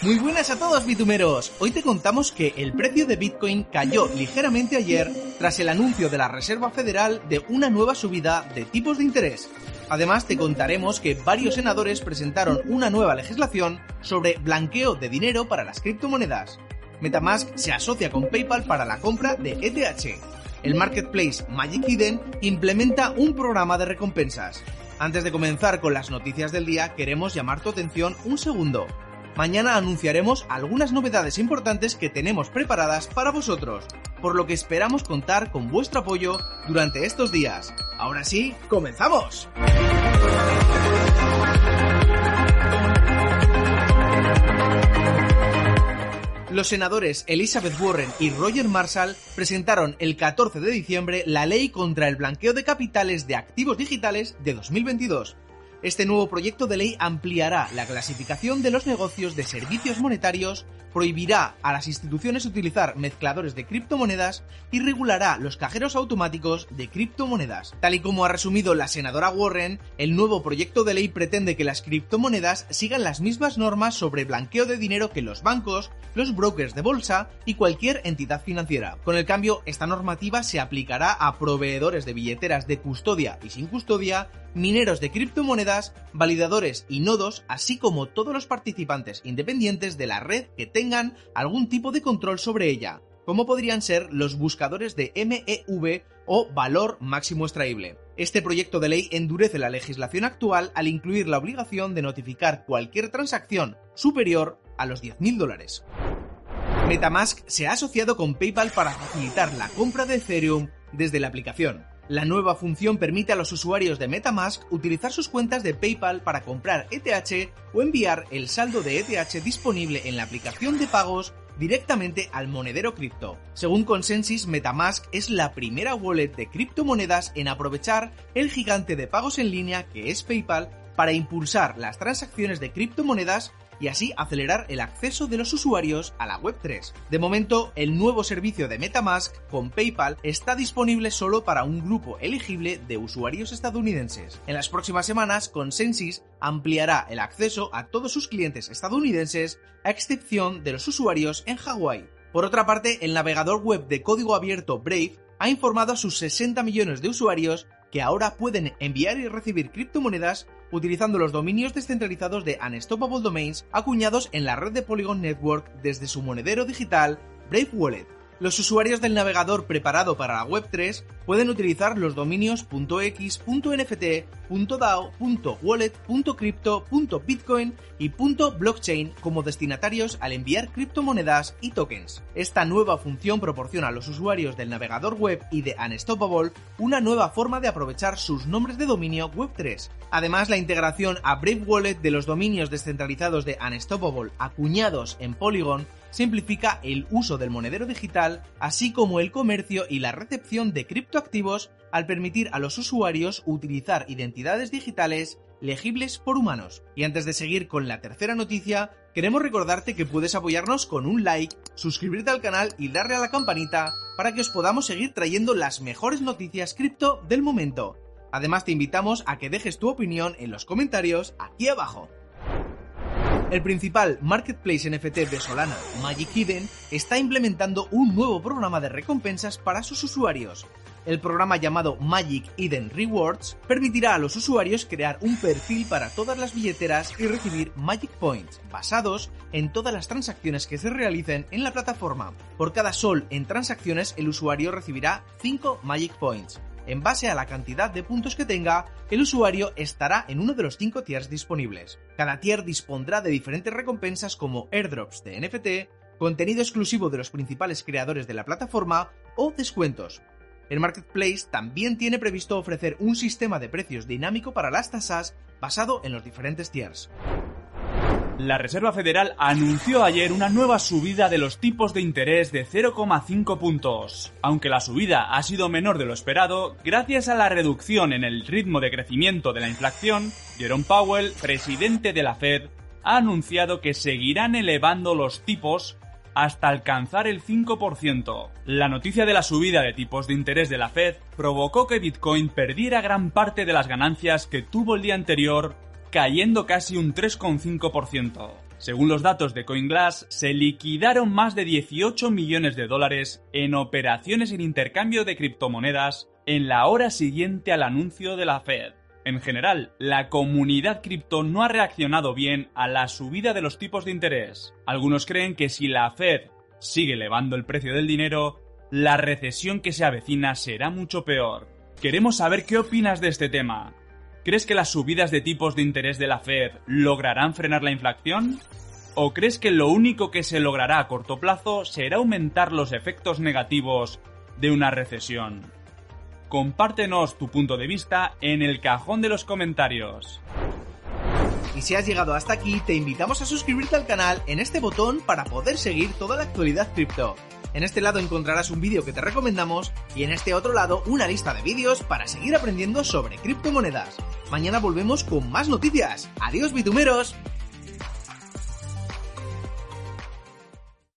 Muy 0.00 0.18
buenas 0.18 0.48
a 0.48 0.58
todos 0.58 0.86
bitumeros. 0.86 1.52
Hoy 1.58 1.70
te 1.70 1.82
contamos 1.82 2.32
que 2.32 2.54
el 2.56 2.72
precio 2.72 3.06
de 3.06 3.16
Bitcoin 3.16 3.64
cayó 3.64 4.08
ligeramente 4.14 4.76
ayer 4.76 5.10
tras 5.38 5.58
el 5.58 5.68
anuncio 5.68 6.08
de 6.08 6.16
la 6.16 6.28
Reserva 6.28 6.70
Federal 6.70 7.20
de 7.28 7.44
una 7.48 7.68
nueva 7.68 7.94
subida 7.94 8.48
de 8.54 8.64
tipos 8.64 8.96
de 8.96 9.04
interés. 9.04 9.50
Además 9.90 10.26
te 10.26 10.38
contaremos 10.38 10.98
que 10.98 11.14
varios 11.14 11.56
senadores 11.56 12.00
presentaron 12.00 12.60
una 12.66 12.88
nueva 12.88 13.14
legislación 13.14 13.80
sobre 14.00 14.38
blanqueo 14.38 14.94
de 14.94 15.10
dinero 15.10 15.46
para 15.46 15.64
las 15.64 15.80
criptomonedas. 15.80 16.58
Metamask 17.00 17.54
se 17.56 17.72
asocia 17.72 18.10
con 18.10 18.30
PayPal 18.30 18.64
para 18.64 18.86
la 18.86 18.98
compra 18.98 19.34
de 19.34 19.58
ETH. 19.60 20.18
El 20.62 20.74
marketplace 20.74 21.44
Magic 21.50 21.84
Eden 21.86 22.20
implementa 22.40 23.10
un 23.10 23.34
programa 23.34 23.76
de 23.76 23.84
recompensas. 23.84 24.62
Antes 24.98 25.22
de 25.22 25.32
comenzar 25.32 25.80
con 25.80 25.92
las 25.92 26.10
noticias 26.10 26.50
del 26.50 26.64
día, 26.64 26.94
queremos 26.94 27.34
llamar 27.34 27.60
tu 27.60 27.68
atención 27.68 28.16
un 28.24 28.38
segundo 28.38 28.86
mañana 29.36 29.76
anunciaremos 29.76 30.46
algunas 30.48 30.92
novedades 30.92 31.38
importantes 31.38 31.94
que 31.94 32.08
tenemos 32.08 32.48
preparadas 32.48 33.06
para 33.06 33.30
vosotros, 33.30 33.84
por 34.20 34.34
lo 34.34 34.46
que 34.46 34.54
esperamos 34.54 35.04
contar 35.04 35.50
con 35.52 35.68
vuestro 35.68 36.00
apoyo 36.00 36.38
durante 36.66 37.04
estos 37.04 37.30
días. 37.30 37.72
Ahora 37.98 38.24
sí, 38.24 38.54
comenzamos. 38.68 39.48
Los 46.50 46.68
senadores 46.68 47.24
Elizabeth 47.26 47.78
Warren 47.78 48.08
y 48.18 48.30
Roger 48.30 48.66
Marshall 48.66 49.14
presentaron 49.34 49.94
el 49.98 50.16
14 50.16 50.60
de 50.60 50.70
diciembre 50.70 51.22
la 51.26 51.44
ley 51.44 51.68
contra 51.68 52.08
el 52.08 52.16
blanqueo 52.16 52.54
de 52.54 52.64
capitales 52.64 53.26
de 53.26 53.36
activos 53.36 53.76
digitales 53.76 54.36
de 54.42 54.54
2022 54.54 55.36
este 55.82 56.06
nuevo 56.06 56.28
proyecto 56.28 56.66
de 56.66 56.76
ley 56.76 56.96
ampliará 56.98 57.68
la 57.74 57.86
clasificación 57.86 58.62
de 58.62 58.70
los 58.70 58.86
negocios 58.86 59.36
de 59.36 59.44
servicios 59.44 59.98
monetarios, 59.98 60.66
prohibirá 60.96 61.56
a 61.60 61.74
las 61.74 61.88
instituciones 61.88 62.46
utilizar 62.46 62.96
mezcladores 62.96 63.54
de 63.54 63.66
criptomonedas 63.66 64.44
y 64.70 64.80
regulará 64.80 65.36
los 65.36 65.58
cajeros 65.58 65.94
automáticos 65.94 66.68
de 66.70 66.88
criptomonedas. 66.88 67.74
Tal 67.80 67.96
y 67.96 68.00
como 68.00 68.24
ha 68.24 68.28
resumido 68.28 68.74
la 68.74 68.88
senadora 68.88 69.28
Warren, 69.28 69.78
el 69.98 70.16
nuevo 70.16 70.42
proyecto 70.42 70.84
de 70.84 70.94
ley 70.94 71.08
pretende 71.08 71.54
que 71.54 71.64
las 71.64 71.82
criptomonedas 71.82 72.64
sigan 72.70 73.04
las 73.04 73.20
mismas 73.20 73.58
normas 73.58 73.94
sobre 73.94 74.24
blanqueo 74.24 74.64
de 74.64 74.78
dinero 74.78 75.10
que 75.10 75.20
los 75.20 75.42
bancos, 75.42 75.90
los 76.14 76.34
brokers 76.34 76.74
de 76.74 76.80
bolsa 76.80 77.28
y 77.44 77.56
cualquier 77.56 78.00
entidad 78.04 78.42
financiera. 78.42 78.96
Con 79.04 79.16
el 79.16 79.26
cambio, 79.26 79.60
esta 79.66 79.86
normativa 79.86 80.42
se 80.42 80.60
aplicará 80.60 81.12
a 81.12 81.38
proveedores 81.38 82.06
de 82.06 82.14
billeteras 82.14 82.66
de 82.66 82.78
custodia 82.78 83.38
y 83.44 83.50
sin 83.50 83.66
custodia, 83.66 84.30
mineros 84.54 85.00
de 85.00 85.10
criptomonedas, 85.10 85.92
validadores 86.14 86.86
y 86.88 87.00
nodos, 87.00 87.44
así 87.46 87.76
como 87.76 88.06
todos 88.06 88.32
los 88.32 88.46
participantes 88.46 89.20
independientes 89.24 89.98
de 89.98 90.06
la 90.06 90.20
red 90.20 90.46
que 90.56 90.64
tengan 90.64 90.85
algún 91.34 91.68
tipo 91.68 91.92
de 91.92 92.02
control 92.02 92.38
sobre 92.38 92.68
ella, 92.68 93.00
como 93.24 93.46
podrían 93.46 93.82
ser 93.82 94.12
los 94.12 94.38
buscadores 94.38 94.96
de 94.96 95.12
MEV 95.14 96.02
o 96.26 96.48
valor 96.52 96.96
máximo 97.00 97.44
extraíble. 97.44 97.98
Este 98.16 98.40
proyecto 98.42 98.80
de 98.80 98.88
ley 98.88 99.08
endurece 99.12 99.58
la 99.58 99.70
legislación 99.70 100.24
actual 100.24 100.72
al 100.74 100.88
incluir 100.88 101.28
la 101.28 101.38
obligación 101.38 101.94
de 101.94 102.02
notificar 102.02 102.64
cualquier 102.64 103.10
transacción 103.10 103.76
superior 103.94 104.60
a 104.78 104.86
los 104.86 105.02
10.000 105.02 105.36
dólares. 105.36 105.84
Metamask 106.88 107.40
se 107.46 107.66
ha 107.66 107.72
asociado 107.72 108.16
con 108.16 108.34
PayPal 108.36 108.70
para 108.70 108.92
facilitar 108.92 109.52
la 109.54 109.68
compra 109.70 110.06
de 110.06 110.16
Ethereum 110.16 110.68
desde 110.92 111.20
la 111.20 111.28
aplicación. 111.28 111.84
La 112.08 112.24
nueva 112.24 112.54
función 112.54 112.98
permite 112.98 113.32
a 113.32 113.36
los 113.36 113.50
usuarios 113.50 113.98
de 113.98 114.06
Metamask 114.06 114.62
utilizar 114.70 115.12
sus 115.12 115.28
cuentas 115.28 115.64
de 115.64 115.74
PayPal 115.74 116.22
para 116.22 116.42
comprar 116.42 116.86
ETH 116.92 117.50
o 117.74 117.82
enviar 117.82 118.26
el 118.30 118.48
saldo 118.48 118.82
de 118.82 119.00
ETH 119.00 119.42
disponible 119.42 120.02
en 120.04 120.16
la 120.16 120.22
aplicación 120.22 120.78
de 120.78 120.86
pagos 120.86 121.34
directamente 121.58 122.30
al 122.32 122.46
monedero 122.46 122.94
cripto. 122.94 123.38
Según 123.54 123.82
Consensus, 123.82 124.46
Metamask 124.46 125.04
es 125.10 125.30
la 125.30 125.52
primera 125.52 125.96
wallet 125.96 126.28
de 126.28 126.46
criptomonedas 126.46 127.32
en 127.34 127.48
aprovechar 127.48 128.12
el 128.36 128.50
gigante 128.52 128.94
de 128.94 129.08
pagos 129.08 129.40
en 129.40 129.50
línea 129.50 129.88
que 129.88 130.10
es 130.10 130.22
PayPal 130.22 130.70
para 130.94 131.12
impulsar 131.12 131.76
las 131.76 131.98
transacciones 131.98 132.60
de 132.60 132.70
criptomonedas 132.70 133.52
y 133.80 133.88
así 133.88 134.12
acelerar 134.16 134.66
el 134.68 134.80
acceso 134.80 135.26
de 135.26 135.36
los 135.36 135.52
usuarios 135.52 136.14
a 136.18 136.26
la 136.26 136.40
Web3. 136.40 136.92
De 137.10 137.18
momento, 137.18 137.72
el 137.76 137.96
nuevo 137.96 138.24
servicio 138.24 138.68
de 138.68 138.78
Metamask 138.78 139.34
con 139.50 139.70
PayPal 139.70 140.18
está 140.22 140.54
disponible 140.54 141.10
solo 141.10 141.44
para 141.44 141.64
un 141.64 141.84
grupo 141.84 142.18
elegible 142.18 142.80
de 142.86 142.96
usuarios 142.96 143.52
estadounidenses. 143.52 144.40
En 144.46 144.54
las 144.54 144.68
próximas 144.68 145.06
semanas, 145.06 145.48
Consensus 145.48 146.22
ampliará 146.40 147.06
el 147.10 147.18
acceso 147.18 147.70
a 147.72 147.86
todos 147.86 148.12
sus 148.12 148.28
clientes 148.28 148.68
estadounidenses, 148.68 149.58
a 149.84 149.90
excepción 149.90 150.64
de 150.64 150.72
los 150.72 150.88
usuarios 150.88 151.44
en 151.46 151.56
Hawái. 151.56 152.08
Por 152.32 152.44
otra 152.44 152.66
parte, 152.66 153.04
el 153.04 153.14
navegador 153.14 153.62
web 153.62 153.88
de 153.88 154.02
código 154.02 154.34
abierto 154.34 154.78
Brave 154.78 155.16
ha 155.38 155.48
informado 155.48 155.92
a 155.92 155.96
sus 155.96 156.18
60 156.18 156.62
millones 156.62 157.02
de 157.02 157.08
usuarios 157.08 157.66
que 157.90 158.02
ahora 158.02 158.36
pueden 158.36 158.74
enviar 158.80 159.18
y 159.18 159.28
recibir 159.28 159.70
criptomonedas 159.70 160.46
utilizando 160.72 161.18
los 161.18 161.32
dominios 161.32 161.74
descentralizados 161.74 162.44
de 162.44 162.58
Unstoppable 162.64 163.20
Domains 163.20 163.66
acuñados 163.72 164.28
en 164.32 164.44
la 164.44 164.56
red 164.56 164.72
de 164.72 164.82
Polygon 164.82 165.20
Network 165.20 165.70
desde 165.82 166.06
su 166.06 166.22
monedero 166.22 166.64
digital 166.64 167.18
Brave 167.50 167.70
Wallet. 167.72 168.15
Los 168.38 168.58
usuarios 168.58 169.00
del 169.00 169.14
navegador 169.14 169.64
preparado 169.64 170.18
para 170.18 170.34
la 170.34 170.46
Web3 170.46 171.04
pueden 171.24 171.48
utilizar 171.48 171.96
los 171.96 172.14
dominios 172.14 172.66
.x, 172.70 173.42
.dao, 174.78 175.12
y 177.98 178.08
.blockchain 178.10 179.14
como 179.22 179.42
destinatarios 179.42 180.18
al 180.20 180.32
enviar 180.32 180.68
criptomonedas 180.68 181.56
y 181.62 181.70
tokens. 181.70 182.22
Esta 182.34 182.66
nueva 182.66 182.98
función 182.98 183.40
proporciona 183.40 183.88
a 183.88 183.92
los 183.92 184.06
usuarios 184.06 184.54
del 184.54 184.68
navegador 184.68 185.14
web 185.14 185.42
y 185.50 185.62
de 185.62 185.74
Unstoppable 185.82 186.52
una 186.76 187.00
nueva 187.00 187.30
forma 187.30 187.60
de 187.60 187.68
aprovechar 187.68 188.18
sus 188.18 188.46
nombres 188.46 188.76
de 188.76 188.84
dominio 188.84 189.30
Web3. 189.30 189.88
Además, 190.10 190.50
la 190.50 190.58
integración 190.58 191.16
a 191.22 191.36
Brave 191.36 191.64
Wallet 191.66 191.94
de 192.02 192.10
los 192.10 192.26
dominios 192.26 192.68
descentralizados 192.68 193.46
de 193.46 193.56
Unstoppable 193.66 194.32
acuñados 194.38 195.16
en 195.20 195.32
Polygon 195.32 195.86
simplifica 196.16 196.80
el 196.82 197.06
uso 197.10 197.36
del 197.36 197.50
monedero 197.50 197.84
digital, 197.84 198.42
así 198.58 198.90
como 198.90 199.20
el 199.20 199.30
comercio 199.30 199.84
y 199.86 199.98
la 199.98 200.12
recepción 200.12 200.72
de 200.72 200.86
criptoactivos 200.86 201.70
al 201.92 202.06
permitir 202.06 202.48
a 202.52 202.58
los 202.58 202.78
usuarios 202.78 203.42
utilizar 203.44 204.06
identidades 204.08 204.70
digitales 204.70 205.38
legibles 205.60 206.16
por 206.16 206.38
humanos. 206.38 206.82
Y 206.94 207.04
antes 207.04 207.26
de 207.26 207.34
seguir 207.34 207.68
con 207.68 207.86
la 207.86 208.00
tercera 208.00 208.34
noticia, 208.34 208.92
queremos 209.14 209.42
recordarte 209.42 209.94
que 209.94 210.06
puedes 210.06 210.34
apoyarnos 210.34 210.86
con 210.86 211.04
un 211.04 211.22
like, 211.22 211.54
suscribirte 211.74 212.30
al 212.30 212.40
canal 212.40 212.70
y 212.78 212.88
darle 212.88 213.16
a 213.16 213.20
la 213.20 213.30
campanita 213.30 213.92
para 214.16 214.34
que 214.34 214.40
os 214.40 214.48
podamos 214.48 214.86
seguir 214.86 215.12
trayendo 215.12 215.54
las 215.54 215.82
mejores 215.82 216.22
noticias 216.22 216.72
cripto 216.72 217.22
del 217.28 217.42
momento. 217.42 217.98
Además 218.32 218.64
te 218.64 218.72
invitamos 218.72 219.22
a 219.26 219.36
que 219.36 219.50
dejes 219.50 219.78
tu 219.78 219.90
opinión 219.90 220.34
en 220.38 220.50
los 220.50 220.64
comentarios 220.64 221.34
aquí 221.38 221.68
abajo. 221.68 222.08
El 223.48 223.62
principal 223.62 224.18
marketplace 224.22 224.90
NFT 224.90 225.30
de 225.30 225.38
Solana, 225.38 225.76
Magic 226.02 226.36
Eden, 226.36 226.68
está 226.90 227.16
implementando 227.16 227.86
un 227.92 228.12
nuevo 228.12 228.42
programa 228.42 228.80
de 228.80 228.88
recompensas 228.88 229.56
para 229.56 229.84
sus 229.84 230.02
usuarios. 230.02 230.66
El 231.06 231.20
programa 231.20 231.56
llamado 231.56 231.94
Magic 232.00 232.44
Eden 232.56 232.90
Rewards 232.90 233.56
permitirá 233.68 234.16
a 234.16 234.18
los 234.18 234.34
usuarios 234.34 234.84
crear 234.84 235.18
un 235.20 235.36
perfil 235.36 235.86
para 235.86 236.10
todas 236.10 236.36
las 236.36 236.56
billeteras 236.56 237.14
y 237.20 237.28
recibir 237.28 237.70
Magic 237.76 238.10
Points, 238.10 238.60
basados 238.72 239.30
en 239.52 239.72
todas 239.72 239.94
las 239.94 240.08
transacciones 240.08 240.66
que 240.66 240.78
se 240.78 240.90
realicen 240.90 241.46
en 241.52 241.62
la 241.62 241.72
plataforma. 241.72 242.32
Por 242.58 242.72
cada 242.72 242.92
sol 242.92 243.26
en 243.30 243.46
transacciones, 243.46 244.14
el 244.16 244.28
usuario 244.28 244.72
recibirá 244.72 245.22
5 245.40 245.82
Magic 245.84 246.12
Points. 246.18 246.60
En 246.86 247.02
base 247.02 247.28
a 247.28 247.34
la 247.34 247.46
cantidad 247.46 247.90
de 247.90 248.04
puntos 248.04 248.36
que 248.36 248.44
tenga, 248.44 248.86
el 249.10 249.20
usuario 249.20 249.72
estará 249.74 250.24
en 250.28 250.38
uno 250.38 250.54
de 250.54 250.62
los 250.62 250.76
5 250.76 251.02
tiers 251.02 251.28
disponibles. 251.28 251.98
Cada 252.16 252.38
tier 252.38 252.64
dispondrá 252.64 253.20
de 253.20 253.30
diferentes 253.30 253.72
recompensas 253.72 254.36
como 254.36 254.68
airdrops 254.70 255.24
de 255.24 255.40
NFT, 255.40 256.18
contenido 256.18 256.62
exclusivo 256.62 257.10
de 257.10 257.18
los 257.18 257.30
principales 257.30 257.82
creadores 257.82 258.28
de 258.28 258.34
la 258.34 258.44
plataforma 258.44 259.10
o 259.36 259.52
descuentos. 259.56 260.22
El 260.70 260.80
marketplace 260.80 261.46
también 261.50 261.98
tiene 261.98 262.18
previsto 262.18 262.58
ofrecer 262.58 262.96
un 263.00 263.16
sistema 263.16 263.58
de 263.58 263.68
precios 263.68 264.06
dinámico 264.06 264.52
para 264.52 264.70
las 264.70 264.90
tasas 264.90 265.34
basado 265.60 266.00
en 266.04 266.12
los 266.12 266.24
diferentes 266.24 266.70
tiers. 266.70 267.10
La 268.38 268.58
Reserva 268.58 268.92
Federal 268.92 269.34
anunció 269.38 270.04
ayer 270.04 270.30
una 270.30 270.50
nueva 270.50 270.78
subida 270.78 271.30
de 271.30 271.38
los 271.38 271.58
tipos 271.58 271.94
de 271.94 272.02
interés 272.02 272.52
de 272.52 272.66
0,5 272.66 273.58
puntos. 273.58 274.34
Aunque 274.42 274.68
la 274.68 274.80
subida 274.80 275.32
ha 275.32 275.42
sido 275.42 275.70
menor 275.70 275.96
de 275.96 276.04
lo 276.04 276.12
esperado, 276.12 276.76
gracias 276.84 277.28
a 277.28 277.34
la 277.34 277.48
reducción 277.48 278.12
en 278.12 278.24
el 278.24 278.46
ritmo 278.46 278.80
de 278.80 278.90
crecimiento 278.90 279.54
de 279.54 279.60
la 279.60 279.70
inflación, 279.70 280.32
Jerome 280.58 280.84
Powell, 280.86 281.32
presidente 281.40 282.12
de 282.12 282.22
la 282.22 282.34
Fed, 282.34 282.68
ha 283.02 283.16
anunciado 283.16 283.80
que 283.80 283.94
seguirán 283.94 284.54
elevando 284.54 285.14
los 285.14 285.40
tipos 285.40 285.96
hasta 286.34 286.68
alcanzar 286.68 287.26
el 287.26 287.42
5%. 287.42 288.50
La 288.66 288.88
noticia 288.88 289.24
de 289.24 289.32
la 289.32 289.42
subida 289.42 289.80
de 289.80 289.94
tipos 289.94 290.26
de 290.26 290.34
interés 290.34 290.68
de 290.68 290.76
la 290.76 290.90
Fed 290.90 291.16
provocó 291.38 291.86
que 291.86 292.00
Bitcoin 292.00 292.50
perdiera 292.50 293.00
gran 293.00 293.30
parte 293.30 293.64
de 293.64 293.72
las 293.72 293.88
ganancias 293.88 294.46
que 294.46 294.60
tuvo 294.60 294.96
el 294.96 295.00
día 295.00 295.14
anterior 295.14 295.74
cayendo 296.16 296.64
casi 296.64 296.96
un 296.96 297.12
3,5%. 297.12 298.50
Según 298.78 299.06
los 299.06 299.20
datos 299.20 299.52
de 299.52 299.66
CoinGlass, 299.66 300.24
se 300.30 300.54
liquidaron 300.54 301.30
más 301.30 301.54
de 301.54 301.66
18 301.66 302.30
millones 302.30 302.74
de 302.74 302.86
dólares 302.86 303.44
en 303.52 303.74
operaciones 303.74 304.50
en 304.50 304.62
intercambio 304.62 305.26
de 305.26 305.36
criptomonedas 305.36 306.30
en 306.46 306.68
la 306.68 306.86
hora 306.86 307.10
siguiente 307.10 307.70
al 307.70 307.82
anuncio 307.82 308.38
de 308.38 308.46
la 308.46 308.60
Fed. 308.60 308.94
En 309.26 309.42
general, 309.42 309.92
la 309.98 310.30
comunidad 310.30 311.02
cripto 311.02 311.42
no 311.42 311.62
ha 311.62 311.68
reaccionado 311.68 312.32
bien 312.32 312.70
a 312.74 312.88
la 312.88 313.08
subida 313.08 313.52
de 313.52 313.60
los 313.60 313.78
tipos 313.78 314.06
de 314.06 314.12
interés. 314.12 314.72
Algunos 314.86 315.26
creen 315.26 315.54
que 315.54 315.68
si 315.68 315.86
la 315.86 316.10
Fed 316.12 316.48
sigue 316.78 317.12
elevando 317.12 317.56
el 317.56 317.66
precio 317.66 317.92
del 317.92 318.06
dinero, 318.06 318.58
la 318.90 319.18
recesión 319.18 319.80
que 319.80 319.92
se 319.92 320.06
avecina 320.06 320.54
será 320.54 320.88
mucho 320.88 321.26
peor. 321.26 321.68
Queremos 322.00 322.38
saber 322.38 322.64
qué 322.64 322.78
opinas 322.78 323.20
de 323.20 323.28
este 323.28 323.50
tema. 323.50 323.92
¿Crees 324.46 324.64
que 324.64 324.76
las 324.76 324.90
subidas 324.90 325.32
de 325.32 325.40
tipos 325.40 325.74
de 325.74 325.82
interés 325.82 326.18
de 326.18 326.28
la 326.28 326.38
Fed 326.38 326.70
lograrán 326.86 327.52
frenar 327.52 327.82
la 327.82 327.90
inflación? 327.90 328.60
¿O 329.16 329.34
crees 329.34 329.58
que 329.58 329.72
lo 329.72 329.88
único 329.88 330.30
que 330.30 330.44
se 330.44 330.60
logrará 330.60 331.00
a 331.00 331.08
corto 331.08 331.40
plazo 331.40 331.84
será 331.84 332.18
aumentar 332.18 332.70
los 332.70 332.92
efectos 332.92 333.40
negativos 333.40 334.20
de 334.60 334.70
una 334.70 334.92
recesión? 334.92 335.62
Compártenos 336.48 337.36
tu 337.38 337.48
punto 337.48 337.76
de 337.76 337.88
vista 337.88 338.36
en 338.40 338.62
el 338.62 338.80
cajón 338.80 339.20
de 339.20 339.30
los 339.30 339.44
comentarios. 339.44 340.40
Y 341.74 341.82
si 341.82 341.96
has 341.96 342.06
llegado 342.06 342.32
hasta 342.32 342.52
aquí, 342.52 342.80
te 342.86 342.94
invitamos 342.94 343.42
a 343.42 343.46
suscribirte 343.46 343.96
al 343.96 344.06
canal 344.06 344.40
en 344.46 344.60
este 344.60 344.78
botón 344.78 345.22
para 345.26 345.42
poder 345.42 345.76
seguir 345.76 346.12
toda 346.12 346.36
la 346.36 346.44
actualidad 346.44 346.94
cripto. 346.94 347.34
En 347.76 347.82
este 347.82 348.00
lado 348.00 348.18
encontrarás 348.18 348.70
un 348.70 348.80
vídeo 348.80 349.04
que 349.04 349.12
te 349.12 349.20
recomendamos 349.20 349.92
y 350.14 350.22
en 350.22 350.32
este 350.32 350.54
otro 350.54 350.72
lado 350.72 351.02
una 351.04 351.28
lista 351.28 351.52
de 351.52 351.60
vídeos 351.60 352.02
para 352.02 352.26
seguir 352.26 352.56
aprendiendo 352.56 353.04
sobre 353.04 353.36
criptomonedas. 353.36 354.16
Mañana 354.50 354.78
volvemos 354.78 355.24
con 355.24 355.50
más 355.50 355.68
noticias. 355.68 356.30
Adiós 356.40 356.72
bitumeros. 356.72 357.36